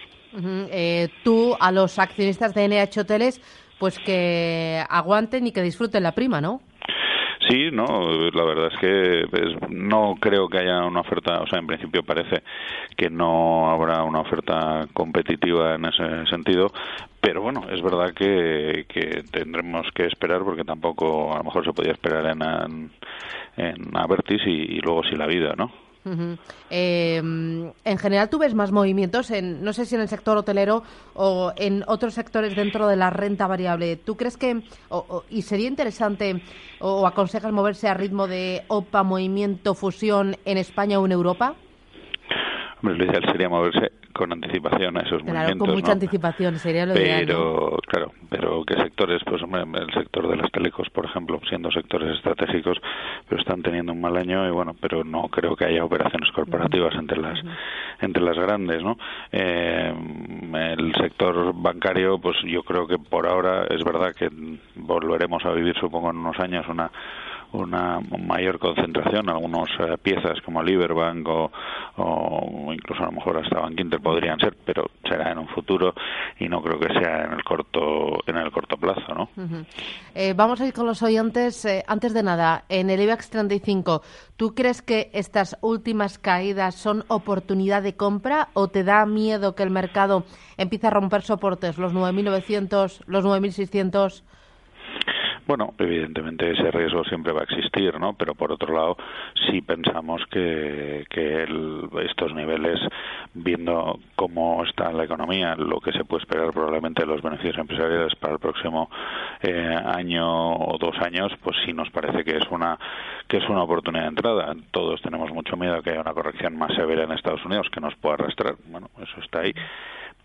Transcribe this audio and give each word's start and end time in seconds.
eh, 0.71 1.09
tú 1.23 1.55
a 1.59 1.71
los 1.71 1.99
accionistas 1.99 2.53
de 2.53 2.67
NH 2.67 3.01
Hoteles 3.01 3.41
pues 3.79 3.99
que 3.99 4.83
aguanten 4.89 5.47
y 5.47 5.51
que 5.51 5.61
disfruten 5.61 6.03
la 6.03 6.13
prima 6.13 6.41
no 6.41 6.61
Sí, 7.49 7.69
no, 7.71 7.85
la 8.33 8.43
verdad 8.43 8.71
es 8.73 8.79
que 8.79 9.27
pues, 9.29 9.69
no 9.69 10.15
creo 10.19 10.47
que 10.47 10.59
haya 10.59 10.83
una 10.83 11.01
oferta, 11.01 11.41
o 11.41 11.47
sea, 11.47 11.59
en 11.59 11.67
principio 11.67 12.01
parece 12.01 12.41
que 12.97 13.09
no 13.09 13.69
habrá 13.69 14.03
una 14.03 14.21
oferta 14.21 14.87
competitiva 14.93 15.75
en 15.75 15.85
ese 15.85 16.25
sentido, 16.27 16.71
pero 17.21 17.41
bueno, 17.41 17.65
es 17.69 17.81
verdad 17.83 18.13
que, 18.15 18.85
que 18.87 19.23
tendremos 19.31 19.85
que 19.93 20.07
esperar 20.07 20.43
porque 20.43 20.63
tampoco 20.63 21.33
a 21.33 21.37
lo 21.37 21.43
mejor 21.43 21.65
se 21.65 21.73
podía 21.73 21.91
esperar 21.91 22.25
en, 22.25 22.91
en, 23.57 23.95
Avertis 23.95 24.41
y, 24.47 24.77
y 24.77 24.79
luego 24.79 25.03
sí 25.03 25.15
la 25.15 25.27
vida, 25.27 25.53
¿no? 25.55 25.84
Em, 26.69 27.71
en 27.83 27.97
general, 27.97 28.29
¿tú 28.29 28.37
ves 28.37 28.53
más 28.53 28.71
movimientos, 28.71 29.31
en, 29.31 29.63
no 29.63 29.73
sé 29.73 29.85
si 29.85 29.95
en 29.95 30.01
el 30.01 30.07
sector 30.07 30.37
hotelero 30.37 30.83
o 31.15 31.51
en 31.55 31.83
otros 31.87 32.13
sectores 32.13 32.55
dentro 32.55 32.87
de 32.87 32.95
la 32.95 33.09
renta 33.09 33.47
variable? 33.47 33.95
¿Tú 33.95 34.15
crees 34.15 34.37
que, 34.37 34.63
y 35.29 35.41
sería 35.41 35.67
interesante, 35.67 36.43
o 36.79 37.07
aconsejas 37.07 37.51
moverse 37.51 37.87
a 37.87 37.93
ritmo 37.95 38.27
de 38.27 38.63
OPA, 38.67 39.03
movimiento, 39.03 39.73
fusión 39.73 40.37
en 40.45 40.57
España 40.57 40.99
o 40.99 41.05
en 41.05 41.11
Europa? 41.11 41.55
Hombre, 42.85 43.03
lo 43.03 43.11
ideal 43.11 43.31
sería 43.31 43.49
moverse 43.49 43.93
con 44.13 44.31
anticipación 44.31 44.95
a 44.95 45.01
esos 45.01 45.23
claro, 45.23 45.57
con 45.57 45.71
mucha 45.71 45.91
anticipación 45.91 46.59
sería 46.59 46.85
lo 46.85 46.93
pero, 46.93 47.79
claro, 47.87 48.11
pero 48.29 48.63
¿qué 48.63 48.75
sectores? 48.75 49.23
Pues 49.25 49.41
hombre, 49.41 49.63
el 49.63 49.91
sector 49.91 50.27
de 50.27 50.35
las 50.35 50.51
telecos, 50.51 50.87
por 50.91 51.05
ejemplo, 51.05 51.41
siendo 51.49 51.71
sectores 51.71 52.15
estratégicos, 52.15 52.77
pero 53.27 53.41
están 53.41 53.63
teniendo 53.63 53.91
un 53.91 54.01
mal 54.01 54.15
año 54.17 54.47
y 54.47 54.51
bueno, 54.51 54.75
pero 54.79 55.03
no 55.03 55.23
creo 55.29 55.55
que 55.55 55.65
haya 55.65 55.83
operaciones 55.83 56.31
corporativas 56.31 56.93
entre 56.93 57.17
las 57.17 57.39
entre 58.01 58.21
las 58.21 58.37
grandes, 58.37 58.83
¿no? 58.83 58.99
Eh, 59.31 59.91
el 60.77 60.93
sector 61.01 61.53
bancario, 61.55 62.19
pues 62.19 62.37
yo 62.45 62.61
creo 62.61 62.85
que 62.85 62.99
por 62.99 63.25
ahora 63.25 63.65
es 63.67 63.83
verdad 63.83 64.13
que 64.13 64.29
volveremos 64.75 65.43
a 65.43 65.51
vivir, 65.53 65.75
supongo, 65.79 66.11
en 66.11 66.17
unos 66.17 66.39
años 66.39 66.67
una 66.67 66.91
una 67.55 67.99
mayor 67.99 68.59
concentración, 68.59 69.29
algunas 69.29 69.69
eh, 69.79 69.97
piezas 70.01 70.39
como 70.41 70.59
o, 70.59 71.51
o, 71.97 72.73
incluso 72.73 73.03
a 73.03 73.07
lo 73.07 73.11
mejor 73.13 73.37
hasta 73.37 73.59
Bank 73.59 73.79
Inter 73.79 73.99
podrían 73.99 74.39
ser, 74.39 74.55
pero 74.65 74.85
será 75.07 75.31
en 75.31 75.39
un 75.39 75.47
futuro 75.47 75.93
y 76.39 76.47
no 76.47 76.61
creo 76.61 76.79
que 76.79 76.93
sea 76.93 77.25
en 77.25 77.33
el 77.33 77.43
corto 77.43 78.19
en 78.27 78.37
el 78.37 78.51
corto 78.51 78.77
plazo, 78.77 79.13
¿no? 79.13 79.29
Eh, 80.13 80.33
vamos 80.35 80.61
a 80.61 80.67
ir 80.67 80.73
con 80.73 80.85
los 80.85 81.01
oyentes. 81.03 81.65
Eh, 81.65 81.83
antes 81.87 82.13
de 82.13 82.23
nada, 82.23 82.65
en 82.69 82.89
el 82.89 83.01
IBEX 83.01 83.29
35, 83.29 84.01
¿tú 84.37 84.53
crees 84.53 84.81
que 84.81 85.09
estas 85.13 85.57
últimas 85.61 86.17
caídas 86.17 86.75
son 86.75 87.03
oportunidad 87.07 87.83
de 87.83 87.95
compra 87.95 88.49
o 88.53 88.67
te 88.67 88.83
da 88.83 89.05
miedo 89.05 89.55
que 89.55 89.63
el 89.63 89.69
mercado 89.69 90.25
empiece 90.57 90.87
a 90.87 90.91
romper 90.91 91.21
soportes, 91.21 91.77
los 91.77 91.93
9.900, 91.93 93.03
los 93.07 93.25
9.600? 93.25 94.23
Bueno, 95.47 95.75
evidentemente 95.77 96.49
ese 96.51 96.71
riesgo 96.71 97.03
siempre 97.03 97.31
va 97.31 97.41
a 97.41 97.43
existir, 97.43 97.99
¿no? 97.99 98.13
Pero 98.13 98.33
por 98.33 98.51
otro 98.51 98.73
lado, 98.73 98.97
sí 99.47 99.61
pensamos 99.61 100.23
que, 100.31 101.05
que 101.07 101.43
estos 102.03 102.33
niveles, 102.33 102.79
viendo 103.35 103.99
cómo 104.15 104.63
está 104.63 104.91
la 104.91 105.03
economía, 105.03 105.55
lo 105.55 105.79
que 105.81 105.91
se 105.91 106.03
puede 106.03 106.23
esperar 106.23 106.51
probablemente 106.51 107.03
de 107.03 107.07
los 107.07 107.21
beneficios 107.21 107.59
empresariales 107.59 108.15
para 108.15 108.33
el 108.33 108.39
próximo 108.39 108.89
eh, 109.43 109.79
año 109.85 110.55
o 110.55 110.79
dos 110.79 110.95
años, 110.99 111.31
pues 111.43 111.55
sí 111.63 111.73
nos 111.73 111.91
parece 111.91 112.23
que 112.23 112.37
es 112.37 112.49
una 112.49 112.79
que 113.27 113.37
es 113.37 113.47
una 113.47 113.63
oportunidad 113.63 114.03
de 114.03 114.09
entrada. 114.09 114.55
Todos 114.71 114.99
tenemos 115.01 115.31
mucho 115.31 115.57
miedo 115.57 115.81
que 115.83 115.91
haya 115.91 116.01
una 116.01 116.13
corrección 116.13 116.57
más 116.57 116.73
severa 116.73 117.03
en 117.03 117.11
Estados 117.11 117.45
Unidos 117.45 117.69
que 117.71 117.81
nos 117.81 117.95
pueda 117.95 118.15
arrastrar. 118.15 118.55
Bueno, 118.65 118.89
eso 118.99 119.19
está 119.21 119.41
ahí 119.41 119.53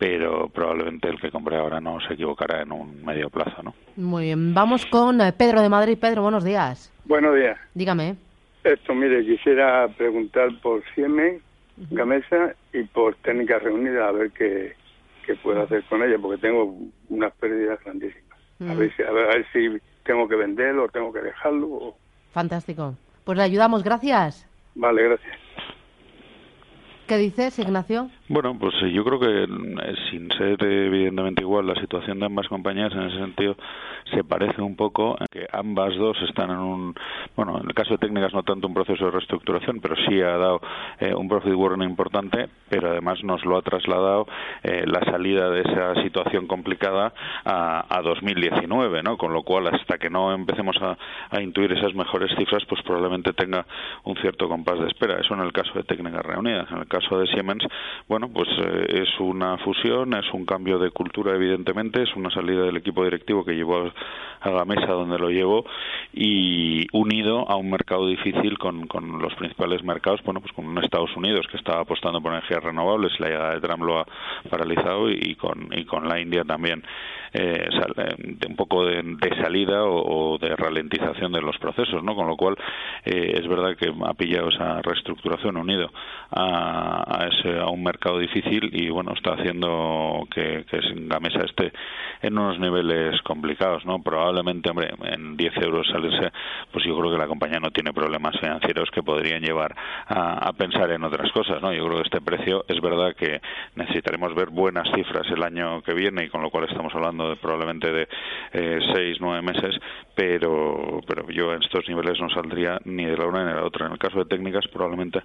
pero 0.01 0.49
probablemente 0.49 1.09
el 1.11 1.21
que 1.21 1.31
compre 1.31 1.59
ahora 1.59 1.79
no 1.79 2.01
se 2.01 2.15
equivocará 2.15 2.63
en 2.63 2.73
un 2.73 3.05
medio 3.05 3.29
plazo, 3.29 3.63
¿no? 3.63 3.75
Muy 3.97 4.25
bien, 4.25 4.55
vamos 4.55 4.87
con 4.87 5.21
eh, 5.21 5.31
Pedro 5.35 5.61
de 5.61 5.69
Madrid. 5.69 5.99
Pedro, 6.01 6.23
buenos 6.23 6.43
días. 6.43 6.91
Buenos 7.05 7.37
días. 7.37 7.59
Dígame. 7.75 8.17
Esto, 8.65 8.95
mire, 8.95 9.23
quisiera 9.27 9.87
preguntar 9.89 10.49
por 10.63 10.83
Siemens, 10.95 11.43
Gamesa 11.91 12.55
y 12.73 12.85
por 12.85 13.15
Técnicas 13.17 13.63
Reunidas, 13.63 14.09
a 14.09 14.13
ver 14.13 14.31
qué, 14.31 14.75
qué 15.27 15.35
puedo 15.35 15.61
hacer 15.61 15.85
con 15.85 16.03
ella, 16.03 16.17
porque 16.19 16.41
tengo 16.41 16.75
unas 17.11 17.35
pérdidas 17.35 17.79
grandísimas. 17.85 18.39
A, 18.67 18.75
ver 18.75 18.97
si, 18.97 19.03
a, 19.03 19.11
ver, 19.11 19.47
si 19.53 19.69
tengo 20.05 20.27
que 20.27 20.37
venderlo 20.37 20.85
o 20.85 20.89
tengo 20.89 21.13
que 21.13 21.21
dejarlo. 21.21 21.95
Fantástico. 22.33 22.97
Pues 23.25 23.37
le 23.37 23.45
ayudamos, 23.45 23.85
gracias. 23.85 24.49
Vale, 24.75 25.03
gracias. 25.03 25.37
¿Qué 27.07 27.19
dices, 27.19 27.59
Ignacio? 27.59 28.09
Bueno, 28.33 28.57
pues 28.57 28.73
eh, 28.83 28.93
yo 28.93 29.03
creo 29.03 29.19
que 29.19 29.43
eh, 29.43 29.95
sin 30.09 30.31
ser 30.39 30.57
evidentemente 30.63 31.43
igual 31.43 31.67
la 31.67 31.75
situación 31.75 32.21
de 32.21 32.27
ambas 32.27 32.47
compañías 32.47 32.93
en 32.93 33.03
ese 33.03 33.19
sentido 33.19 33.57
se 34.15 34.23
parece 34.23 34.63
un 34.63 34.77
poco 34.77 35.17
a 35.19 35.27
que 35.29 35.49
ambas 35.51 35.97
dos 35.97 36.17
están 36.29 36.51
en 36.51 36.59
un, 36.59 36.95
bueno, 37.35 37.59
en 37.61 37.67
el 37.67 37.75
caso 37.75 37.95
de 37.95 37.99
técnicas 37.99 38.33
no 38.33 38.45
tanto 38.45 38.69
un 38.69 38.75
proceso 38.75 39.07
de 39.07 39.11
reestructuración, 39.11 39.81
pero 39.81 39.97
sí 40.07 40.21
ha 40.21 40.37
dado 40.37 40.61
eh, 41.01 41.13
un 41.13 41.29
profit 41.29 41.55
warning 41.55 41.89
importante, 41.89 42.49
pero 42.69 42.91
además 42.91 43.19
nos 43.25 43.45
lo 43.45 43.57
ha 43.59 43.63
trasladado 43.63 44.29
la 44.63 45.01
salida 45.01 45.51
de 45.51 45.63
esa 45.63 46.01
situación 46.03 46.47
complicada 46.47 47.13
a, 47.45 47.85
a, 47.89 48.03
2019, 48.03 49.03
¿no? 49.03 49.17
Con 49.17 49.33
lo 49.33 49.43
cual 49.43 49.67
hasta 49.67 49.99
que 49.99 50.09
no 50.09 50.33
empecemos 50.33 50.77
a, 50.81 50.97
a, 51.31 51.43
intuir 51.43 51.73
esas 51.73 51.95
mejores 51.95 52.31
cifras, 52.37 52.65
pues 52.69 52.81
probablemente 52.83 53.33
tenga 53.33 53.67
un 54.05 54.17
cierto 54.19 54.49
compás 54.49 54.79
de 54.79 54.87
espera. 54.87 55.19
Eso 55.19 55.35
en 55.35 55.41
el 55.41 55.53
caso 55.53 55.73
de 55.75 55.83
técnicas 55.83 56.25
reunidas. 56.25 56.71
En 56.71 56.79
el 56.79 56.87
caso 56.87 57.19
de 57.19 57.27
Siemens, 57.29 57.65
bueno 58.09 58.20
bueno, 58.21 58.35
pues 58.35 58.49
eh, 58.59 59.03
es 59.03 59.21
una 59.21 59.57
fusión, 59.59 60.13
es 60.13 60.31
un 60.35 60.45
cambio 60.45 60.79
de 60.79 60.91
cultura, 60.91 61.35
evidentemente, 61.35 62.03
es 62.03 62.15
una 62.17 62.31
salida 62.31 62.65
del 62.65 62.77
equipo 62.77 63.03
directivo 63.03 63.45
que 63.45 63.55
llevó 63.55 63.91
a 64.41 64.51
la 64.51 64.65
mesa 64.65 64.93
donde 64.93 65.19
lo 65.19 65.31
llevó 65.31 65.65
y 66.13 66.87
unido 66.93 67.49
a 67.49 67.57
un 67.57 67.71
mercado 67.71 68.07
difícil 68.07 68.59
con, 68.59 68.87
con 68.87 69.21
los 69.21 69.35
principales 69.37 69.83
mercados, 69.85 70.21
bueno, 70.25 70.41
pues 70.41 70.53
con 70.53 70.77
Estados 70.83 71.17
Unidos 71.17 71.47
que 71.51 71.57
estaba 71.57 71.81
apostando 71.81 72.21
por 72.21 72.33
energías 72.33 72.63
renovables, 72.63 73.19
la 73.21 73.29
llegada 73.29 73.55
de 73.55 73.61
Trump 73.61 73.83
lo 73.85 74.01
ha 74.01 74.07
paralizado 74.49 75.11
y, 75.11 75.35
con, 75.37 75.69
la 76.09 76.21
India 76.21 76.45
también 76.45 76.83
eh, 77.33 77.69
de 78.19 78.47
un 78.49 78.57
poco 78.57 78.85
de, 78.87 79.03
salida 79.41 79.85
o, 79.85 80.39
de 80.39 80.57
ralentización 80.57 81.33
de 81.33 81.43
los 81.43 81.57
procesos, 81.59 82.03
¿no? 82.03 82.15
Con 82.15 82.27
lo 82.27 82.37
cual 82.37 82.57
eh, 83.05 83.35
es 83.41 83.47
verdad 83.47 83.77
que 83.77 83.93
ha 84.05 84.15
pillado 84.15 84.49
esa 84.49 84.83
reestructuración 84.83 85.57
unido 85.57 85.91
a, 86.31 87.05
a, 87.07 87.29
ese, 87.29 87.59
a 87.59 87.67
un 87.67 87.83
mercado 87.83 88.10
difícil 88.19 88.71
y 88.73 88.91
bueno 88.91 89.13
está 89.15 89.35
haciendo 89.35 90.27
que, 90.33 90.65
que 90.71 90.81
la 91.09 91.21
mesa 91.21 91.45
esté 91.45 91.73
en 92.23 92.39
unos 92.39 92.59
niveles 92.59 93.21
complicados, 93.23 93.85
¿no? 93.87 94.03
Probablemente, 94.03 94.71
hombre, 94.71 94.91
en 95.05 95.37
10 95.37 95.57
euros 95.59 95.87
salirse, 95.89 96.33
pues 96.71 96.85
yo 96.85 96.99
creo 96.99 97.13
que 97.13 97.19
la 97.19 97.27
compañía 97.27 97.61
no 97.61 97.71
tiene 97.71 97.93
problemas 97.93 98.39
financieros 98.39 98.91
que 98.91 99.03
podrían 99.03 99.43
llevar 99.43 99.75
a, 100.07 100.49
a 100.49 100.53
pensar 100.53 100.91
en 100.91 101.05
otras 101.05 101.31
cosas, 101.33 101.63
¿no? 101.63 101.73
Yo 101.73 101.85
creo 101.87 101.99
que 101.99 102.05
este 102.05 102.21
precio 102.21 102.65
es 102.69 102.81
verdad 102.81 103.15
que 103.17 103.41
necesitaremos 103.75 104.35
ver 104.35 104.51
buenas 104.51 104.89
cifras 104.95 105.27
el 105.31 105.43
año 105.43 105.83
que 105.83 105.95
viene 105.95 106.25
y 106.25 106.29
con 106.29 106.43
lo 106.43 106.51
cual 106.51 106.69
estamos 106.69 106.95
hablando 106.95 107.29
de 107.29 107.37
probablemente 107.37 107.91
de 107.93 108.09
eh, 108.53 108.79
seis, 108.95 109.19
nueve 109.21 109.43
meses, 109.43 109.75
pero, 110.15 111.01
pero 111.07 111.29
yo 111.31 111.53
en 111.53 111.63
estos 111.63 111.89
niveles 111.89 112.21
no 112.21 112.29
saldría 112.31 112.79
ni 112.85 113.05
de 113.05 113.17
la 113.17 113.27
una 113.27 113.45
ni 113.45 113.51
de 113.51 113.57
la 113.57 113.65
otra. 113.65 113.87
En 113.87 113.93
el 113.93 113.99
caso 113.99 114.19
de 114.19 114.25
técnicas 114.27 114.67
probablemente 114.69 115.23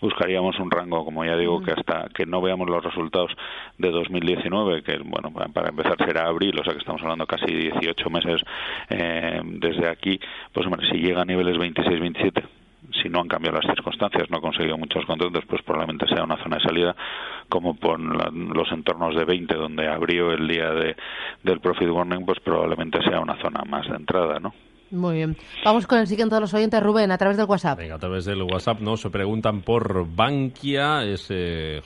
buscaríamos 0.00 0.58
un 0.58 0.70
rango, 0.70 1.04
como 1.04 1.24
ya 1.24 1.36
digo, 1.36 1.62
que 1.62 1.72
hasta 1.72 2.08
que 2.14 2.25
no 2.26 2.40
veamos 2.40 2.68
los 2.68 2.82
resultados 2.82 3.30
de 3.78 3.90
2019, 3.90 4.82
que 4.82 4.98
bueno, 4.98 5.32
para 5.52 5.70
empezar 5.70 5.96
será 5.98 6.26
abril, 6.26 6.58
o 6.58 6.64
sea 6.64 6.72
que 6.72 6.80
estamos 6.80 7.02
hablando 7.02 7.26
casi 7.26 7.46
18 7.46 8.10
meses 8.10 8.42
eh, 8.90 9.40
desde 9.44 9.88
aquí, 9.88 10.20
pues 10.52 10.66
hombre, 10.66 10.86
si 10.90 10.98
llega 10.98 11.22
a 11.22 11.24
niveles 11.24 11.56
26-27 11.56 12.44
si 13.02 13.08
no 13.08 13.20
han 13.20 13.28
cambiado 13.28 13.58
las 13.58 13.74
circunstancias, 13.74 14.30
no 14.30 14.38
ha 14.38 14.40
conseguido 14.40 14.78
muchos 14.78 15.04
contratos, 15.06 15.44
pues 15.46 15.62
probablemente 15.62 16.06
sea 16.06 16.22
una 16.22 16.36
zona 16.42 16.56
de 16.56 16.62
salida, 16.62 16.96
como 17.48 17.74
por 17.74 17.98
los 17.98 18.70
entornos 18.72 19.14
de 19.16 19.24
20, 19.24 19.54
donde 19.54 19.88
abrió 19.88 20.32
el 20.32 20.46
día 20.46 20.70
de, 20.70 20.96
del 21.42 21.60
profit 21.60 21.88
warning, 21.88 22.24
pues 22.24 22.40
probablemente 22.40 23.02
sea 23.02 23.20
una 23.20 23.36
zona 23.40 23.62
más 23.66 23.88
de 23.88 23.96
entrada, 23.96 24.38
¿no? 24.40 24.54
Muy 24.90 25.16
bien. 25.16 25.36
Vamos 25.64 25.86
con 25.86 25.98
el 25.98 26.06
siguiente 26.06 26.34
de 26.34 26.40
los 26.40 26.54
oyentes, 26.54 26.82
Rubén, 26.82 27.10
a 27.10 27.18
través 27.18 27.36
del 27.36 27.46
WhatsApp. 27.46 27.78
Venga, 27.78 27.96
a 27.96 27.98
través 27.98 28.24
del 28.24 28.42
WhatsApp 28.42 28.80
nos 28.80 29.00
se 29.00 29.10
preguntan 29.10 29.62
por 29.62 30.06
Bankia. 30.14 31.04
Es 31.04 31.28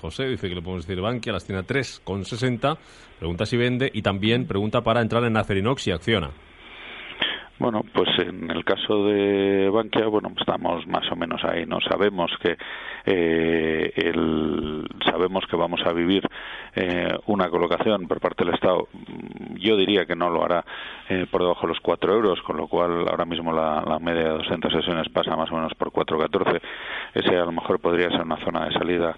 José, 0.01 0.25
dice 0.25 0.49
que 0.49 0.55
le 0.55 0.63
podemos 0.63 0.87
decir 0.87 1.01
Bankia, 1.01 1.33
las 1.33 1.45
tiene 1.45 1.61
a 1.61 1.67
3,60. 1.67 2.77
Pregunta 3.19 3.47
si 3.47 3.57
vende 3.57 3.91
y 3.93 4.03
también 4.03 4.47
pregunta 4.47 4.83
para 4.83 5.01
entrar 5.01 5.25
en 5.25 5.37
Acerinox 5.37 5.87
y 5.87 5.93
Acciona. 5.93 6.31
Bueno, 7.61 7.83
pues 7.93 8.09
en 8.21 8.51
el 8.51 8.65
caso 8.65 9.05
de 9.05 9.69
Bankia, 9.69 10.07
bueno, 10.07 10.33
estamos 10.35 10.87
más 10.87 11.05
o 11.13 11.15
menos 11.15 11.45
ahí, 11.45 11.67
¿no? 11.67 11.79
Sabemos 11.83 12.31
que 12.43 12.57
eh, 13.05 13.93
el, 13.97 14.89
sabemos 15.05 15.45
que 15.45 15.57
vamos 15.57 15.83
a 15.85 15.93
vivir 15.93 16.27
eh, 16.75 17.13
una 17.27 17.51
colocación 17.51 18.09
por 18.09 18.19
parte 18.19 18.47
del 18.47 18.55
Estado. 18.55 18.89
Yo 19.59 19.77
diría 19.77 20.07
que 20.07 20.17
no 20.17 20.31
lo 20.31 20.43
hará 20.43 20.65
eh, 21.11 21.27
por 21.31 21.43
debajo 21.43 21.67
de 21.67 21.75
los 21.75 21.81
4 21.81 22.15
euros, 22.15 22.41
con 22.41 22.57
lo 22.57 22.67
cual 22.67 23.07
ahora 23.07 23.27
mismo 23.27 23.53
la, 23.53 23.85
la 23.87 23.99
media 23.99 24.23
de 24.23 24.39
200 24.39 24.73
sesiones 24.73 25.11
pasa 25.11 25.37
más 25.37 25.53
o 25.53 25.57
menos 25.57 25.75
por 25.75 25.93
4,14. 25.93 26.63
Ese 27.15 27.37
a 27.37 27.45
lo 27.45 27.53
mejor 27.53 27.81
podría 27.81 28.11
ser 28.11 28.23
una 28.23 28.43
zona 28.45 28.67
de 28.67 28.73
salida 28.73 29.17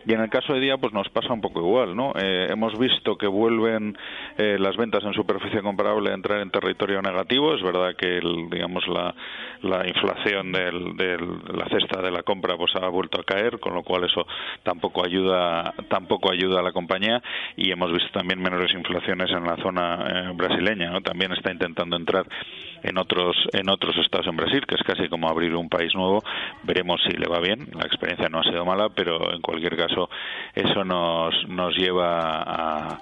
Y 0.06 0.12
en 0.12 0.20
el 0.20 0.28
caso 0.28 0.52
de 0.52 0.60
Día, 0.60 0.76
pues 0.76 0.92
nos 0.92 1.08
pasa 1.08 1.32
un 1.32 1.40
poco 1.40 1.60
igual, 1.60 1.94
¿no? 1.94 2.12
Eh, 2.16 2.48
hemos 2.50 2.76
visto 2.78 3.16
que 3.16 3.26
vuelven 3.26 3.96
eh, 4.36 4.56
las 4.58 4.76
ventas 4.76 5.02
en 5.04 5.14
superficie 5.14 5.62
comparable 5.62 6.10
a 6.10 6.14
entrar 6.14 6.40
en 6.40 6.50
territorio 6.50 7.00
negativo. 7.00 7.54
Es 7.54 7.62
verdad 7.62 7.94
que, 7.96 8.20
el, 8.24 8.50
digamos, 8.50 8.86
la, 8.88 9.14
la 9.62 9.86
inflación 9.86 10.52
del, 10.52 10.96
la 11.52 11.68
cesta 11.68 12.02
de 12.02 12.10
la 12.10 12.22
compra 12.22 12.56
pues 12.56 12.74
ha 12.76 12.88
vuelto 12.88 13.20
a 13.20 13.24
caer, 13.24 13.58
con 13.60 13.74
lo 13.74 13.82
cual 13.82 14.04
eso 14.04 14.26
tampoco 14.62 15.04
ayuda, 15.04 15.74
tampoco 15.88 16.32
ayuda 16.32 16.60
a 16.60 16.62
la 16.62 16.72
compañía. 16.72 17.22
Y 17.56 17.70
hemos 17.70 17.92
visto 17.92 18.10
también 18.12 18.42
menores 18.42 18.72
inflaciones 18.74 19.30
en 19.30 19.44
la 19.44 19.56
zona 19.56 20.06
eh, 20.08 20.32
brasileña, 20.34 20.90
¿no? 20.90 21.00
También 21.00 21.32
está 21.32 21.52
intentando 21.52 21.96
entrar 21.96 22.26
en 22.82 22.98
otros 22.98 23.36
en 23.52 23.68
otros 23.70 23.96
estados 23.96 24.26
en 24.26 24.36
Brasil, 24.36 24.66
que 24.66 24.74
es 24.74 24.82
casi 24.82 25.08
como 25.08 25.28
abrir 25.28 25.54
un 25.54 25.68
país 25.68 25.94
nuevo. 25.94 26.22
Veremos 26.62 27.00
si 27.02 27.16
le 27.16 27.26
va 27.26 27.40
bien. 27.40 27.68
La 27.74 27.86
experiencia 27.86 28.28
no 28.28 28.40
ha 28.40 28.44
sido 28.44 28.64
mala, 28.64 28.90
pero 28.90 29.32
en 29.32 29.40
cualquier 29.40 29.76
caso 29.76 30.08
eso 30.54 30.84
nos 30.84 31.34
nos 31.48 31.76
lleva 31.76 32.42
a 32.42 33.00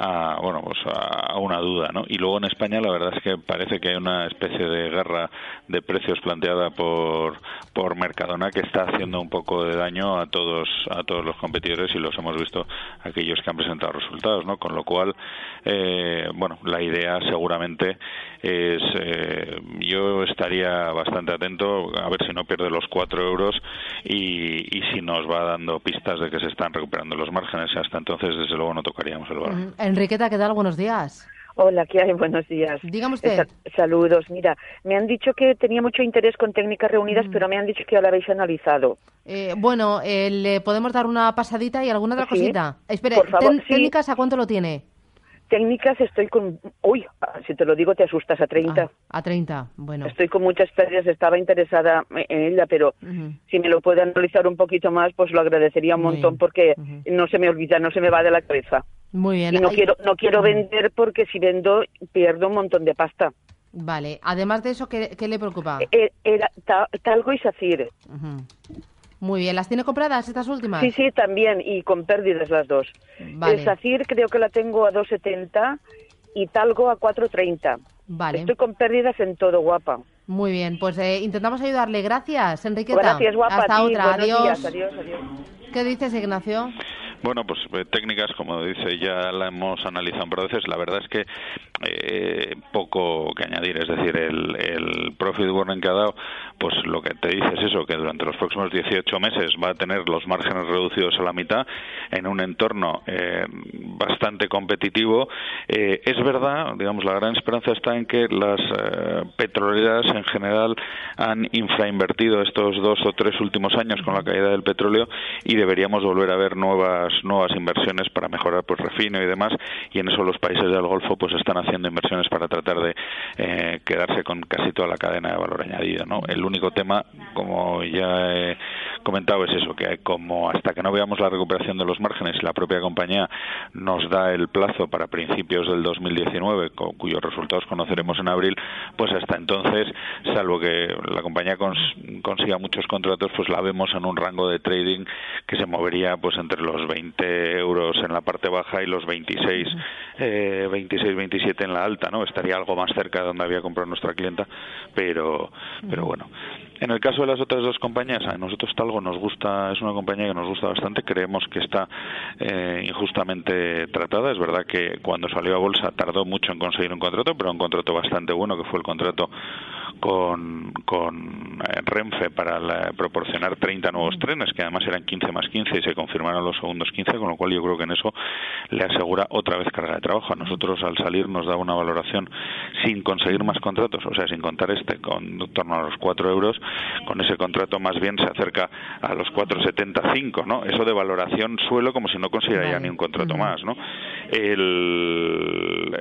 a, 0.00 0.38
bueno, 0.40 0.62
pues 0.62 0.78
a 0.86 1.36
una 1.38 1.58
duda, 1.58 1.90
¿no? 1.92 2.04
Y 2.06 2.18
luego 2.18 2.38
en 2.38 2.44
España 2.44 2.80
la 2.80 2.92
verdad 2.92 3.14
es 3.16 3.22
que 3.22 3.36
parece 3.36 3.80
que 3.80 3.88
hay 3.88 3.96
una 3.96 4.26
especie 4.26 4.64
de 4.64 4.90
guerra 4.90 5.28
de 5.66 5.82
precios 5.82 6.20
planteada 6.20 6.70
por, 6.70 7.38
por 7.72 7.96
Mercadona 7.96 8.50
que 8.50 8.60
está 8.60 8.84
haciendo 8.84 9.20
un 9.20 9.28
poco 9.28 9.64
de 9.64 9.76
daño 9.76 10.20
a 10.20 10.26
todos 10.26 10.68
a 10.90 11.02
todos 11.02 11.24
los 11.24 11.36
competidores 11.36 11.92
y 11.94 11.98
los 11.98 12.16
hemos 12.16 12.36
visto 12.36 12.66
aquellos 13.02 13.40
que 13.42 13.50
han 13.50 13.56
presentado 13.56 13.92
resultados, 13.92 14.46
¿no? 14.46 14.56
Con 14.56 14.76
lo 14.76 14.84
cual, 14.84 15.16
eh, 15.64 16.28
bueno, 16.32 16.58
la 16.62 16.80
idea 16.80 17.18
seguramente 17.28 17.98
es 18.40 18.82
eh, 19.00 19.60
yo 19.80 20.22
estaría 20.22 20.92
bastante 20.92 21.32
atento 21.32 21.90
a 21.98 22.08
ver 22.08 22.24
si 22.24 22.32
no 22.32 22.44
pierde 22.44 22.70
los 22.70 22.86
cuatro 22.88 23.20
euros 23.26 23.60
y, 24.04 24.78
y 24.78 24.82
si 24.92 25.00
nos 25.00 25.28
va 25.28 25.44
dando 25.44 25.80
pistas 25.80 26.20
de 26.20 26.30
que 26.30 26.38
se 26.40 26.46
están 26.46 26.72
recuperando 26.72 27.16
los 27.16 27.30
márgenes. 27.32 27.70
Hasta 27.76 27.98
entonces, 27.98 28.30
desde 28.36 28.56
luego, 28.56 28.74
no 28.74 28.82
tocaríamos 28.82 29.30
el 29.30 29.38
valor. 29.38 29.74
Enriqueta, 29.78 30.30
¿qué 30.30 30.38
tal? 30.38 30.52
Buenos 30.52 30.76
días. 30.76 31.28
Hola, 31.60 31.86
¿qué 31.86 32.00
hay? 32.00 32.12
Buenos 32.12 32.46
días. 32.46 32.80
Dígame 32.84 33.14
usted. 33.14 33.48
saludos. 33.74 34.26
Mira, 34.30 34.56
me 34.84 34.96
han 34.96 35.08
dicho 35.08 35.32
que 35.34 35.56
tenía 35.56 35.82
mucho 35.82 36.04
interés 36.04 36.36
con 36.36 36.52
técnicas 36.52 36.88
reunidas, 36.88 37.26
mm. 37.26 37.32
pero 37.32 37.48
me 37.48 37.56
han 37.56 37.66
dicho 37.66 37.82
que 37.84 37.96
ya 37.96 38.00
lo 38.00 38.06
habéis 38.06 38.28
analizado. 38.28 38.98
Eh, 39.24 39.54
bueno, 39.56 40.00
eh, 40.04 40.30
¿le 40.30 40.60
podemos 40.60 40.92
dar 40.92 41.06
una 41.06 41.34
pasadita 41.34 41.84
y 41.84 41.90
alguna 41.90 42.14
otra 42.14 42.26
cosita? 42.28 42.76
Espere, 42.86 43.16
¿técnicas 43.68 44.08
a 44.08 44.14
cuánto 44.14 44.36
lo 44.36 44.46
tiene? 44.46 44.84
Técnicas 45.48 46.00
estoy 46.00 46.28
con... 46.28 46.60
Uy, 46.82 47.06
si 47.46 47.54
te 47.54 47.64
lo 47.64 47.74
digo 47.74 47.94
te 47.94 48.04
asustas, 48.04 48.40
a 48.40 48.46
30. 48.46 48.82
Ah, 48.82 48.90
a 49.08 49.22
30, 49.22 49.68
bueno. 49.76 50.06
Estoy 50.06 50.28
con 50.28 50.42
muchas 50.42 50.70
pérdidas, 50.72 51.06
estaba 51.06 51.38
interesada 51.38 52.04
en 52.10 52.52
ella, 52.52 52.66
pero 52.66 52.94
si 53.50 53.58
me 53.58 53.68
lo 53.68 53.80
puede 53.80 54.02
analizar 54.02 54.46
un 54.46 54.56
poquito 54.56 54.90
más, 54.90 55.12
pues 55.14 55.30
lo 55.32 55.40
agradecería 55.40 55.96
un 55.96 56.02
montón 56.02 56.36
porque 56.36 56.74
no 57.06 57.26
se 57.28 57.38
me 57.38 57.48
olvida, 57.48 57.78
no 57.78 57.90
se 57.90 58.00
me 58.00 58.10
va 58.10 58.22
de 58.22 58.30
la 58.30 58.42
cabeza. 58.42 58.84
Muy 59.12 59.36
bien. 59.38 59.54
Y 59.54 59.58
no 59.58 59.70
quiero, 59.70 59.96
no 60.04 60.16
quiero 60.16 60.42
vender 60.42 60.92
porque 60.94 61.24
si 61.26 61.38
vendo 61.38 61.82
pierdo 62.12 62.48
un 62.48 62.54
montón 62.54 62.84
de 62.84 62.94
pasta. 62.94 63.32
Vale. 63.72 64.18
Además 64.22 64.62
de 64.62 64.70
eso, 64.70 64.88
¿qué, 64.88 65.16
le 65.20 65.38
preocupa? 65.38 65.78
Eh, 65.90 66.10
era, 66.24 66.50
talgo 67.02 67.32
y 67.32 67.38
Sacir. 67.38 67.88
Muy 69.20 69.40
bien. 69.40 69.56
¿Las 69.56 69.68
tiene 69.68 69.84
compradas 69.84 70.28
estas 70.28 70.48
últimas? 70.48 70.80
Sí, 70.80 70.92
sí, 70.92 71.10
también. 71.10 71.60
Y 71.64 71.82
con 71.82 72.04
pérdidas 72.04 72.50
las 72.50 72.68
dos. 72.68 72.86
Vale. 73.34 73.54
El 73.54 73.64
Sacir 73.64 74.06
creo 74.06 74.28
que 74.28 74.38
la 74.38 74.48
tengo 74.48 74.86
a 74.86 74.92
2,70 74.92 75.78
y 76.34 76.46
Talgo 76.46 76.90
a 76.90 76.98
4,30. 76.98 77.78
Vale. 78.06 78.38
Estoy 78.40 78.56
con 78.56 78.74
pérdidas 78.74 79.18
en 79.20 79.36
todo, 79.36 79.60
guapa. 79.60 79.98
Muy 80.26 80.52
bien. 80.52 80.78
Pues 80.78 80.98
eh, 80.98 81.20
intentamos 81.20 81.60
ayudarle. 81.60 82.02
Gracias, 82.02 82.64
Enriqueta. 82.64 83.00
Gracias, 83.00 83.34
guapa. 83.34 83.56
Hasta 83.56 83.82
otra. 83.82 84.14
adiós. 84.14 84.64
adiós, 84.64 84.92
adiós. 84.98 85.20
¿Qué 85.72 85.84
dices, 85.84 86.14
Ignacio? 86.14 86.70
Bueno, 87.22 87.44
pues 87.44 87.60
eh, 87.72 87.84
técnicas, 87.90 88.32
como 88.36 88.62
dice, 88.64 88.98
ya 88.98 89.32
la 89.32 89.48
hemos 89.48 89.84
analizado 89.84 90.26
de 90.36 90.46
veces. 90.46 90.68
La 90.68 90.76
verdad 90.76 91.00
es 91.02 91.08
que 91.08 91.26
eh, 91.82 92.54
poco 92.72 93.32
que 93.34 93.44
añadir. 93.44 93.76
Es 93.78 93.88
decir, 93.88 94.16
el, 94.16 94.56
el 94.56 95.14
profit 95.16 95.48
warning 95.48 95.80
que 95.80 95.88
ha 95.88 95.92
dado, 95.92 96.14
pues 96.58 96.74
lo 96.84 97.00
que 97.02 97.14
te 97.14 97.28
dice 97.28 97.48
es 97.56 97.64
eso, 97.70 97.84
que 97.86 97.96
durante 97.96 98.24
los 98.24 98.36
próximos 98.36 98.70
18 98.70 99.20
meses 99.20 99.52
va 99.62 99.70
a 99.70 99.74
tener 99.74 100.08
los 100.08 100.26
márgenes 100.26 100.66
reducidos 100.66 101.18
a 101.18 101.22
la 101.22 101.32
mitad 101.32 101.66
en 102.10 102.26
un 102.26 102.40
entorno 102.40 103.02
eh, 103.06 103.46
bastante 103.98 104.48
competitivo. 104.48 105.28
Eh, 105.68 106.00
es 106.04 106.16
verdad, 106.24 106.74
digamos, 106.76 107.04
la 107.04 107.14
gran 107.14 107.36
esperanza 107.36 107.72
está 107.72 107.96
en 107.96 108.06
que 108.06 108.26
las 108.28 108.60
eh, 108.60 109.22
petroleras 109.36 110.06
en 110.14 110.24
general 110.24 110.74
han 111.16 111.48
infrainvertido 111.52 112.42
estos 112.42 112.76
dos 112.82 112.98
o 113.04 113.12
tres 113.12 113.40
últimos 113.40 113.74
años 113.74 114.00
con 114.02 114.14
la 114.14 114.22
caída 114.22 114.50
del 114.50 114.62
petróleo 114.62 115.08
y 115.44 115.56
deberíamos 115.56 116.02
volver 116.02 116.30
a 116.30 116.36
ver 116.36 116.56
nuevas 116.56 117.07
nuevas 117.22 117.52
inversiones 117.56 118.08
para 118.10 118.28
mejorar 118.28 118.64
pues 118.64 118.80
refino 118.80 119.22
y 119.22 119.26
demás 119.26 119.52
y 119.92 119.98
en 119.98 120.08
eso 120.08 120.22
los 120.22 120.38
países 120.38 120.64
del 120.64 120.82
Golfo 120.82 121.16
pues 121.16 121.34
están 121.34 121.58
haciendo 121.58 121.88
inversiones 121.88 122.28
para 122.28 122.48
tratar 122.48 122.78
de 122.80 122.94
eh, 123.36 123.80
quedarse 123.84 124.22
con 124.24 124.40
casi 124.42 124.72
toda 124.72 124.88
la 124.88 124.96
cadena 124.96 125.30
de 125.30 125.36
valor 125.38 125.62
añadido 125.62 126.04
no 126.06 126.20
el 126.28 126.44
único 126.44 126.70
tema 126.70 127.04
como 127.34 127.82
ya 127.84 128.34
he 128.34 128.58
comentado 129.02 129.44
es 129.44 129.62
eso 129.62 129.74
que 129.74 129.98
como 129.98 130.50
hasta 130.50 130.74
que 130.74 130.82
no 130.82 130.92
veamos 130.92 131.20
la 131.20 131.28
recuperación 131.28 131.78
de 131.78 131.84
los 131.84 132.00
márgenes 132.00 132.42
la 132.42 132.52
propia 132.52 132.80
compañía 132.80 133.28
nos 133.72 134.08
da 134.10 134.32
el 134.32 134.48
plazo 134.48 134.88
para 134.88 135.06
principios 135.06 135.68
del 135.68 135.82
2019 135.82 136.70
con, 136.70 136.92
cuyos 136.92 137.20
resultados 137.22 137.64
conoceremos 137.66 138.18
en 138.18 138.28
abril 138.28 138.54
pues 138.96 139.12
hasta 139.12 139.36
entonces 139.36 139.86
salvo 140.34 140.58
que 140.60 140.94
la 141.10 141.22
compañía 141.22 141.56
consiga 142.22 142.58
muchos 142.58 142.86
contratos 142.86 143.30
pues 143.36 143.48
la 143.48 143.60
vemos 143.60 143.90
en 143.94 144.04
un 144.04 144.16
rango 144.16 144.48
de 144.48 144.58
trading 144.58 145.04
que 145.46 145.56
se 145.56 145.66
movería 145.66 146.16
pues 146.16 146.36
entre 146.36 146.60
los 146.62 146.86
20 146.86 146.97
euros 146.98 147.96
en 148.02 148.12
la 148.12 148.20
parte 148.20 148.48
baja 148.48 148.82
y 148.82 148.86
los 148.86 149.06
26 149.06 149.68
eh, 150.18 150.68
26 150.70 151.16
27 151.16 151.64
en 151.64 151.72
la 151.72 151.84
alta 151.84 152.10
no 152.10 152.24
estaría 152.24 152.56
algo 152.56 152.76
más 152.76 152.90
cerca 152.94 153.20
de 153.20 153.26
donde 153.26 153.44
había 153.44 153.60
comprado 153.60 153.86
nuestra 153.88 154.14
clienta 154.14 154.46
pero 154.94 155.50
pero 155.88 156.04
bueno. 156.04 156.26
En 156.80 156.92
el 156.92 157.00
caso 157.00 157.22
de 157.22 157.26
las 157.26 157.40
otras 157.40 157.62
dos 157.62 157.76
compañías, 157.80 158.24
a 158.24 158.38
nosotros 158.38 158.72
Talgo 158.76 159.00
nos 159.00 159.18
gusta, 159.18 159.72
es 159.72 159.80
una 159.82 159.92
compañía 159.92 160.28
que 160.28 160.34
nos 160.34 160.46
gusta 160.46 160.68
bastante, 160.68 161.02
creemos 161.02 161.44
que 161.50 161.58
está 161.58 161.88
eh, 162.38 162.84
injustamente 162.86 163.88
tratada. 163.88 164.30
Es 164.30 164.38
verdad 164.38 164.64
que 164.64 164.98
cuando 165.02 165.28
salió 165.28 165.56
a 165.56 165.58
bolsa 165.58 165.90
tardó 165.96 166.24
mucho 166.24 166.52
en 166.52 166.58
conseguir 166.60 166.92
un 166.92 167.00
contrato, 167.00 167.34
pero 167.36 167.50
un 167.50 167.58
contrato 167.58 167.94
bastante 167.94 168.32
bueno, 168.32 168.56
que 168.56 168.68
fue 168.70 168.78
el 168.78 168.84
contrato 168.84 169.28
con, 170.00 170.72
con 170.84 171.58
eh, 171.68 171.80
Renfe 171.84 172.30
para 172.30 172.92
proporcionar 172.92 173.56
30 173.56 173.90
nuevos 173.92 174.18
trenes, 174.18 174.52
que 174.52 174.62
además 174.62 174.84
eran 174.86 175.04
15 175.04 175.32
más 175.32 175.48
15 175.48 175.78
y 175.78 175.82
se 175.82 175.94
confirmaron 175.94 176.44
los 176.44 176.56
segundos 176.56 176.90
15, 176.92 177.18
con 177.18 177.28
lo 177.28 177.36
cual 177.36 177.52
yo 177.52 177.62
creo 177.62 177.76
que 177.76 177.84
en 177.84 177.92
eso 177.92 178.12
le 178.70 178.84
asegura 178.84 179.26
otra 179.30 179.56
vez 179.58 179.68
carga 179.72 179.94
de 179.94 180.00
trabajo. 180.00 180.32
A 180.32 180.36
nosotros 180.36 180.82
al 180.82 180.96
salir 180.96 181.28
nos 181.28 181.46
da 181.46 181.56
una 181.56 181.74
valoración 181.74 182.28
sin 182.84 183.02
conseguir 183.02 183.42
más 183.44 183.58
contratos, 183.60 184.04
o 184.06 184.14
sea, 184.14 184.26
sin 184.26 184.40
contar 184.40 184.70
este, 184.70 184.98
con 185.00 185.28
en 185.28 185.52
torno 185.52 185.74
a 185.74 185.82
los 185.82 185.96
4 185.98 186.30
euros, 186.30 186.60
con 187.06 187.20
ese 187.20 187.36
contrato 187.36 187.78
más 187.78 187.98
bien 188.00 188.16
se 188.18 188.24
acerca 188.24 188.70
a 189.00 189.14
los 189.14 189.28
4,75, 189.28 190.46
¿no? 190.46 190.64
Eso 190.64 190.84
de 190.84 190.92
valoración 190.92 191.58
suelo 191.68 191.92
como 191.92 192.08
si 192.08 192.18
no 192.18 192.30
consiguiera 192.30 192.70
ya 192.70 192.80
ni 192.80 192.88
un 192.88 192.96
contrato 192.96 193.36
más, 193.36 193.62
¿no? 193.64 193.76
El, 194.30 195.96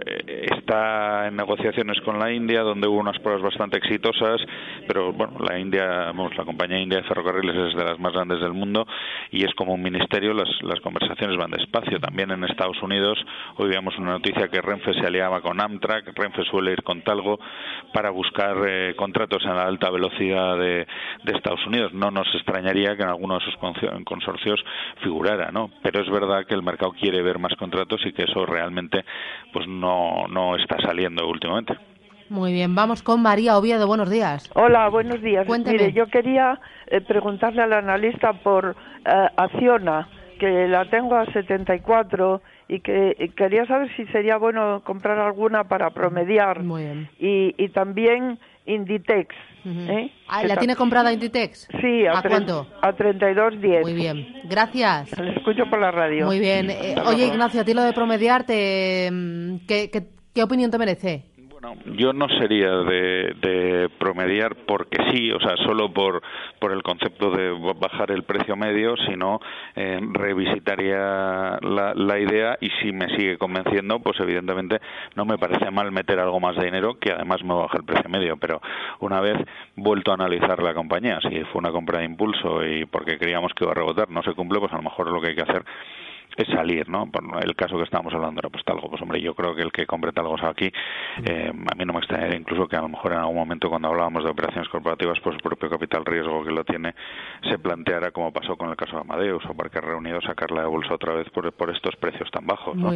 está 0.52 1.28
en 1.28 1.36
negociaciones 1.36 2.00
con 2.02 2.20
la 2.20 2.32
India, 2.32 2.62
donde 2.62 2.88
hubo 2.88 3.00
unas 3.00 3.20
pruebas 3.20 3.44
bastante 3.44 3.78
exitosas, 3.88 4.41
pero 4.88 5.13
bueno, 5.13 5.38
la 5.39 5.58
India, 5.58 5.86
vamos, 6.08 6.36
la 6.38 6.43
compañía 6.43 6.80
india 6.80 7.00
de 7.00 7.08
ferrocarriles 7.08 7.56
es 7.56 7.76
de 7.76 7.84
las 7.84 8.00
más 8.00 8.13
grandes 8.13 8.39
del 8.41 8.54
mundo 8.54 8.86
y 9.32 9.45
es 9.45 9.54
como 9.56 9.73
un 9.73 9.82
ministerio, 9.82 10.34
las, 10.34 10.50
las 10.62 10.80
conversaciones 10.82 11.38
van 11.38 11.52
despacio. 11.52 12.00
También 12.00 12.32
en 12.32 12.43
Estados 12.43 12.82
Unidos, 12.82 13.17
hoy 13.56 13.69
veíamos 13.69 13.97
una 13.97 14.12
noticia 14.12 14.50
que 14.50 14.62
Renfe 14.62 14.93
se 14.93 15.06
aliaba 15.08 15.41
con 15.41 15.60
Amtrak, 15.62 16.17
Renfe 16.17 16.43
suele 16.43 16.73
ir 16.73 16.84
con 16.84 17.02
Talgo 17.02 17.39
para 17.93 18.10
buscar 18.10 18.58
eh, 18.67 18.93
contratos 18.95 19.43
en 19.43 19.56
la 19.56 19.63
alta 19.63 19.89
velocidad 19.89 20.58
de, 20.58 20.88
de, 21.23 21.38
Estados 21.38 21.65
Unidos. 21.65 21.93
No 21.93 22.12
nos 22.12 22.28
extrañaría 22.36 22.95
que 22.95 23.04
en 23.04 23.10
alguno 23.10 23.38
de 23.38 23.45
esos 23.45 23.56
consorcios 24.06 24.63
figurara, 25.02 25.52
¿no? 25.52 25.71
Pero 25.82 26.02
es 26.02 26.10
verdad 26.10 26.45
que 26.45 26.56
el 26.56 26.63
mercado 26.63 26.91
quiere 26.91 27.21
ver 27.21 27.39
más 27.39 27.56
contratos 27.56 28.02
y 28.06 28.13
que 28.13 28.23
eso 28.23 28.45
realmente 28.45 29.06
pues 29.54 29.67
no, 29.67 30.28
no 30.30 30.56
está 30.56 30.78
saliendo 30.82 31.28
últimamente. 31.28 31.78
Muy 32.30 32.52
bien, 32.52 32.76
vamos 32.76 33.04
con 33.04 33.22
María 33.22 33.58
Oviedo. 33.58 33.88
Buenos 33.88 34.10
días. 34.10 34.50
Hola, 34.54 34.90
buenos 34.90 35.22
días. 35.22 35.48
Mire, 35.48 35.94
yo 35.94 36.08
quería 36.08 36.60
eh, 36.88 37.02
preguntarle 37.02 37.62
al 37.62 37.74
analista 37.74 38.34
por 38.34 38.76
eh, 39.06 39.28
Acciona, 39.38 40.10
que 40.40 40.68
la 40.68 40.90
tengo 40.90 41.16
a 41.16 41.26
74 41.26 42.42
y 42.68 42.82
que 42.82 43.32
quería 43.36 43.66
saber 43.66 43.90
si 43.96 44.06
sería 44.08 44.38
bueno 44.38 44.82
comprar 44.84 45.20
alguna 45.20 45.63
para 45.66 45.92
promediar. 45.92 46.63
Muy 46.63 46.84
bien. 46.84 47.10
Y, 47.18 47.56
y 47.58 47.70
también 47.70 48.40
Inditex. 48.66 49.34
¿eh? 49.66 50.12
Ah, 50.28 50.44
¿La 50.44 50.58
tiene 50.58 50.76
comprada 50.76 51.13
Inditex? 51.13 51.70
Sí. 51.80 52.06
¿A, 52.06 52.22
cuánto? 52.22 52.68
A 52.82 52.92
32.10. 52.94 53.82
Muy 53.82 53.94
bien. 53.94 54.28
Gracias. 54.44 55.18
Le 55.18 55.32
escucho 55.32 55.63
por 55.70 55.80
la 55.80 55.92
radio. 55.92 56.26
Muy 56.26 56.40
bien. 56.40 56.70
Eh, 56.70 56.96
oye, 57.06 57.28
Ignacio, 57.28 57.62
a 57.62 57.63
ti 57.63 57.74
lo 57.74 57.84
de 57.84 57.94
promediar, 57.94 58.46
te, 58.46 59.10
mm, 59.12 59.66
¿qué, 59.66 59.90
qué, 59.90 60.08
qué 60.36 60.44
opinión 60.44 60.70
te 60.70 60.78
merece? 60.78 61.24
Bueno, 61.68 61.82
yo 61.98 62.14
no 62.14 62.28
sería 62.30 62.70
de, 62.70 63.90
promediar 64.00 64.56
porque 64.66 64.98
sí, 65.12 65.32
o 65.32 65.40
sea, 65.40 65.58
solo 65.66 65.92
por, 65.92 66.22
por 66.60 66.72
el 66.72 66.82
concepto 66.84 67.32
de 67.32 67.52
bajar 67.76 68.12
el 68.12 68.24
precio 68.24 68.56
medio, 68.56 68.96
sino 69.08 69.40
eh, 69.76 70.00
revisitaría 70.14 71.58
la, 71.62 71.94
la 71.96 72.20
idea 72.20 72.58
y 72.62 72.70
si 72.82 72.92
me 72.92 73.08
sigue 73.18 73.38
convenciendo, 73.38 74.00
pues 74.00 74.20
evidentemente 74.20 74.80
no 75.16 75.26
me 75.26 75.38
parece 75.38 75.70
mal 75.72 75.92
meter 75.92 76.20
algo 76.20 76.40
más 76.40 76.56
de 76.56 76.66
dinero 76.66 77.00
que 77.00 77.12
además 77.12 77.44
me 77.44 77.54
baja 77.54 77.78
el 77.78 77.84
precio 77.84 78.10
medio, 78.10 78.38
pero 78.38 78.62
una 79.00 79.20
vez 79.20 79.38
vuelto 79.76 80.12
a 80.12 80.16
analizar 80.16 80.62
la 80.62 80.74
compañía, 80.74 81.20
si 81.22 81.44
fue 81.46 81.60
una 81.60 81.72
compra 81.72 82.00
de 82.00 82.06
impulso 82.06 82.66
y 82.66 82.86
porque 82.86 83.18
creíamos 83.18 83.54
que 83.54 83.64
iba 83.66 83.72
a 83.72 83.76
rebotar, 83.76 84.10
no 84.10 84.24
se 84.24 84.34
cumple, 84.34 84.60
pues 84.60 84.72
a 84.74 84.78
lo 84.78 84.84
mejor 84.84 85.12
lo 85.12 85.20
que 85.22 85.30
hay 85.30 85.36
que 85.36 85.42
hacer 85.42 85.66
es 86.36 86.48
salir, 86.48 86.88
¿no? 86.90 87.10
Por 87.12 87.24
el 87.44 87.56
caso 87.56 87.78
que 87.78 87.84
estábamos 87.84 88.13
hablando 88.13 88.40
era 88.40 88.50
pues 88.50 88.63
talgo, 88.63 88.90
pues 88.90 89.02
hombre, 89.02 89.22
yo 89.22 89.34
creo 89.34 89.56
que 89.56 89.62
el 89.63 89.72
que 89.72 89.86
compre 89.86 90.12
talgos 90.12 90.44
aquí, 90.44 90.72
eh, 91.26 91.52
a 91.52 91.76
mí 91.76 91.86
no 91.86 91.94
me 91.94 92.00
extrañaría 92.00 92.38
incluso 92.38 92.68
que 92.68 92.76
a 92.76 92.82
lo 92.82 92.90
mejor 92.90 93.13
en 93.13 93.20
algún 93.20 93.36
momento 93.36 93.70
cuando 93.70 93.88
hablábamos 93.88 94.24
de 94.24 94.30
operaciones 94.30 94.70
corporativas, 94.70 95.20
pues 95.24 95.36
el 95.36 95.42
propio 95.42 95.70
capital 95.70 96.06
riesgo 96.06 96.44
que 96.44 96.52
lo 96.52 96.63
tiene 96.63 96.94
se 97.50 97.58
planteara 97.58 98.12
como 98.12 98.32
pasó 98.32 98.56
con 98.56 98.70
el 98.70 98.76
caso 98.76 98.96
de 98.96 99.02
Amadeus 99.02 99.44
o 99.46 99.54
porque 99.54 99.82
reunido 99.82 100.22
sacarla 100.22 100.62
de 100.62 100.68
bolsa 100.68 100.94
otra 100.94 101.13
vez 101.13 101.30
por, 101.30 101.52
por 101.54 101.70
estos 101.70 101.96
precios 101.96 102.30
tan 102.32 102.46
bajos, 102.46 102.76
¿no? 102.76 102.92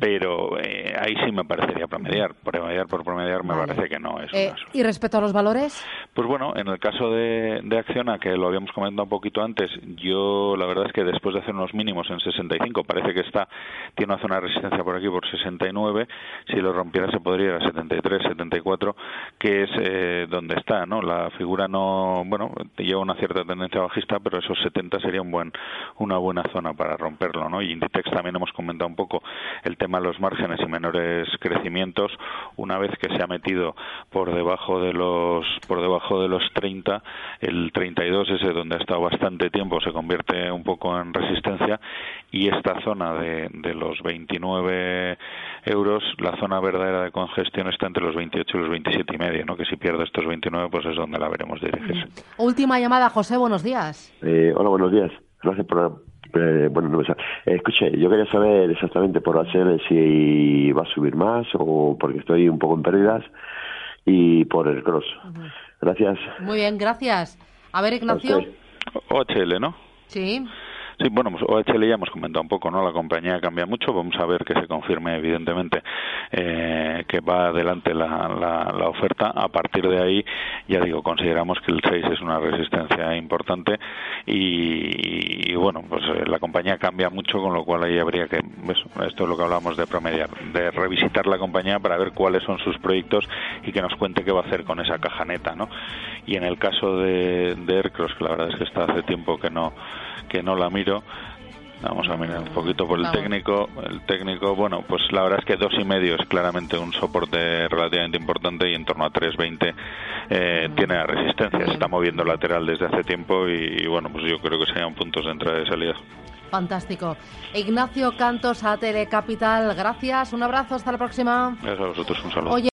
Pero 0.00 0.58
eh, 0.58 0.94
ahí 0.98 1.14
sí 1.24 1.32
me 1.32 1.44
parecería 1.44 1.86
promediar, 1.86 2.34
promediar 2.34 2.86
por 2.86 3.04
promediar 3.04 3.44
me 3.44 3.54
parece 3.54 3.88
que 3.88 3.98
no 3.98 4.20
es. 4.20 4.32
Eh, 4.34 4.52
¿Y 4.72 4.82
respecto 4.82 5.18
a 5.18 5.20
los 5.20 5.32
valores? 5.32 5.84
Pues 6.14 6.26
bueno, 6.26 6.52
en 6.56 6.68
el 6.68 6.78
caso 6.78 7.10
de, 7.10 7.60
de 7.62 7.78
Acciona, 7.78 8.18
que 8.18 8.30
lo 8.36 8.46
habíamos 8.46 8.72
comentado 8.72 9.04
un 9.04 9.08
poquito 9.08 9.42
antes, 9.42 9.70
yo 9.96 10.54
la 10.56 10.66
verdad 10.66 10.86
es 10.86 10.92
que 10.92 11.04
después 11.04 11.34
de 11.34 11.40
hacer 11.40 11.54
unos 11.54 11.72
mínimos 11.74 12.08
en 12.10 12.20
60 12.20 12.47
parece 12.86 13.14
que 13.14 13.20
está 13.20 13.48
tiene 13.94 14.12
una 14.12 14.22
zona 14.22 14.36
de 14.36 14.42
resistencia 14.42 14.84
por 14.84 14.96
aquí 14.96 15.08
por 15.08 15.28
69, 15.28 16.08
si 16.46 16.56
lo 16.56 16.72
rompiera 16.72 17.10
se 17.10 17.20
podría 17.20 17.48
ir 17.48 17.52
a 17.54 17.60
73, 17.60 18.22
74, 18.22 18.96
que 19.38 19.64
es 19.64 19.70
eh, 19.80 20.26
donde 20.28 20.54
está, 20.56 20.86
¿no? 20.86 21.02
La 21.02 21.30
figura 21.30 21.68
no, 21.68 22.22
bueno, 22.26 22.52
lleva 22.76 23.00
una 23.00 23.14
cierta 23.16 23.44
tendencia 23.44 23.80
bajista, 23.80 24.20
pero 24.20 24.38
esos 24.38 24.58
70 24.62 25.00
sería 25.00 25.22
un 25.22 25.30
buen 25.30 25.52
una 25.98 26.16
buena 26.18 26.44
zona 26.52 26.74
para 26.74 26.96
romperlo, 26.96 27.48
¿no? 27.48 27.60
Y 27.62 27.72
Inditex 27.72 28.10
también 28.10 28.36
hemos 28.36 28.52
comentado 28.52 28.88
un 28.88 28.96
poco 28.96 29.22
el 29.64 29.76
tema 29.76 29.98
de 29.98 30.04
los 30.04 30.20
márgenes 30.20 30.60
y 30.60 30.66
menores 30.66 31.28
crecimientos, 31.40 32.12
una 32.56 32.78
vez 32.78 32.92
que 32.98 33.08
se 33.14 33.22
ha 33.22 33.26
metido 33.26 33.74
por 34.10 34.34
debajo 34.34 34.80
de 34.80 34.92
los 34.92 35.44
por 35.66 35.80
debajo 35.80 36.22
de 36.22 36.28
los 36.28 36.42
30, 36.54 37.02
el 37.40 37.72
32 37.72 38.30
ese 38.30 38.52
donde 38.52 38.76
ha 38.76 38.78
estado 38.78 39.00
bastante 39.00 39.50
tiempo 39.50 39.80
se 39.80 39.92
convierte 39.92 40.50
un 40.50 40.62
poco 40.62 40.98
en 40.98 41.12
resistencia 41.12 41.80
esta 42.46 42.80
zona 42.82 43.14
de, 43.14 43.48
de 43.52 43.74
los 43.74 44.00
29 44.02 45.18
euros, 45.64 46.04
la 46.18 46.36
zona 46.38 46.60
verdadera 46.60 47.02
de 47.02 47.10
congestión 47.10 47.68
está 47.68 47.88
entre 47.88 48.04
los 48.04 48.14
28 48.14 48.56
y 48.56 48.60
los 48.60 48.70
27 48.70 49.14
y 49.14 49.18
medio, 49.18 49.44
¿no? 49.44 49.56
Que 49.56 49.64
si 49.64 49.76
pierde 49.76 50.04
estos 50.04 50.24
29, 50.24 50.68
pues 50.70 50.86
es 50.86 50.94
donde 50.94 51.18
la 51.18 51.28
veremos 51.28 51.60
dirigirse. 51.60 52.06
Última 52.36 52.78
llamada, 52.78 53.10
José, 53.10 53.36
buenos 53.36 53.64
días. 53.64 54.14
Eh, 54.22 54.52
hola, 54.54 54.68
buenos 54.68 54.92
días. 54.92 55.10
Gracias 55.42 55.66
por 55.66 56.04
eh, 56.34 56.68
bueno, 56.70 56.90
no, 56.90 57.00
eh, 57.00 57.16
escuche, 57.46 57.90
yo 57.98 58.10
quería 58.10 58.26
saber 58.26 58.70
exactamente 58.70 59.20
por 59.20 59.38
hacer 59.38 59.80
si 59.88 60.70
va 60.72 60.82
a 60.82 60.94
subir 60.94 61.16
más 61.16 61.46
o 61.54 61.96
porque 61.98 62.18
estoy 62.18 62.48
un 62.48 62.58
poco 62.58 62.74
en 62.74 62.82
pérdidas 62.82 63.24
y 64.04 64.44
por 64.44 64.68
el 64.68 64.82
cross. 64.82 65.06
Gracias. 65.80 66.18
Muy 66.40 66.56
bien, 66.56 66.76
gracias. 66.76 67.38
A 67.72 67.82
ver, 67.82 67.94
Ignacio. 67.94 68.44
OHL, 69.08 69.60
¿no? 69.60 69.74
Sí. 70.06 70.44
Sí, 71.00 71.08
bueno, 71.12 71.30
pues 71.30 71.44
OHL 71.46 71.86
ya 71.86 71.94
hemos 71.94 72.10
comentado 72.10 72.42
un 72.42 72.48
poco, 72.48 72.72
¿no? 72.72 72.84
La 72.84 72.92
compañía 72.92 73.40
cambia 73.40 73.66
mucho, 73.66 73.92
vamos 73.92 74.16
a 74.18 74.26
ver 74.26 74.44
que 74.44 74.54
se 74.54 74.66
confirme 74.66 75.16
evidentemente 75.16 75.80
eh, 76.32 77.04
que 77.06 77.20
va 77.20 77.48
adelante 77.48 77.94
la, 77.94 78.28
la, 78.28 78.88
oferta. 78.88 79.30
A 79.32 79.46
partir 79.46 79.88
de 79.88 80.02
ahí, 80.02 80.24
ya 80.66 80.80
digo, 80.80 81.04
consideramos 81.04 81.60
que 81.60 81.70
el 81.70 81.80
6 81.88 82.04
es 82.14 82.20
una 82.20 82.40
resistencia 82.40 83.14
importante 83.16 83.78
y, 84.26 85.54
bueno, 85.54 85.84
pues 85.88 86.02
eh, 86.04 86.24
la 86.26 86.40
compañía 86.40 86.78
cambia 86.78 87.10
mucho, 87.10 87.38
con 87.38 87.54
lo 87.54 87.64
cual 87.64 87.84
ahí 87.84 87.96
habría 88.00 88.26
que, 88.26 88.38
esto 88.38 89.22
es 89.22 89.28
lo 89.28 89.36
que 89.36 89.44
hablamos 89.44 89.76
de 89.76 89.86
promediar, 89.86 90.30
de 90.52 90.72
revisitar 90.72 91.28
la 91.28 91.38
compañía 91.38 91.78
para 91.78 91.96
ver 91.96 92.10
cuáles 92.10 92.42
son 92.42 92.58
sus 92.58 92.76
proyectos 92.78 93.28
y 93.62 93.70
que 93.70 93.82
nos 93.82 93.94
cuente 93.94 94.24
qué 94.24 94.32
va 94.32 94.40
a 94.40 94.46
hacer 94.46 94.64
con 94.64 94.80
esa 94.80 94.98
caja 94.98 95.24
neta, 95.24 95.54
¿no? 95.54 95.68
Y 96.26 96.36
en 96.36 96.42
el 96.42 96.58
caso 96.58 96.96
de, 96.96 97.54
de 97.54 97.76
Aircross, 97.76 98.14
que 98.16 98.24
la 98.24 98.30
verdad 98.30 98.48
es 98.48 98.56
que 98.56 98.64
está 98.64 98.82
hace 98.84 99.04
tiempo 99.04 99.38
que 99.38 99.48
no 99.48 99.72
que 100.28 100.42
no 100.42 100.54
la 100.54 100.70
miro. 100.70 100.87
Vamos 101.80 102.08
a 102.08 102.16
mirar 102.16 102.40
un 102.40 102.48
poquito 102.48 102.88
por 102.88 102.98
el 102.98 103.08
técnico. 103.12 103.68
El 103.88 104.00
técnico, 104.00 104.56
bueno, 104.56 104.82
pues 104.86 105.02
la 105.12 105.22
verdad 105.22 105.38
es 105.38 105.44
que 105.44 105.56
dos 105.56 105.72
y 105.78 105.84
medio 105.84 106.16
es 106.16 106.26
claramente 106.26 106.76
un 106.76 106.92
soporte 106.92 107.68
relativamente 107.68 108.18
importante 108.18 108.68
y 108.68 108.74
en 108.74 108.84
torno 108.84 109.04
a 109.04 109.10
3.20 109.10 109.74
eh, 110.30 110.70
tiene 110.76 110.94
la 110.94 111.06
resistencia. 111.06 111.64
Se 111.66 111.72
está 111.72 111.86
moviendo 111.86 112.24
lateral 112.24 112.66
desde 112.66 112.86
hace 112.86 113.04
tiempo 113.04 113.46
y, 113.48 113.86
bueno, 113.86 114.10
pues 114.10 114.24
yo 114.28 114.38
creo 114.40 114.58
que 114.58 114.66
serían 114.66 114.94
puntos 114.94 115.24
de 115.24 115.30
entrada 115.30 115.62
y 115.62 115.66
salida. 115.66 115.94
Fantástico. 116.50 117.16
Ignacio 117.54 118.16
Cantos 118.16 118.64
a 118.64 118.76
Telecapital, 118.76 119.74
gracias. 119.76 120.32
Un 120.32 120.42
abrazo, 120.42 120.74
hasta 120.74 120.90
la 120.90 120.98
próxima. 120.98 121.56
Gracias 121.62 121.80
a 121.80 121.88
vosotros, 121.90 122.24
un 122.24 122.32
saludo. 122.32 122.50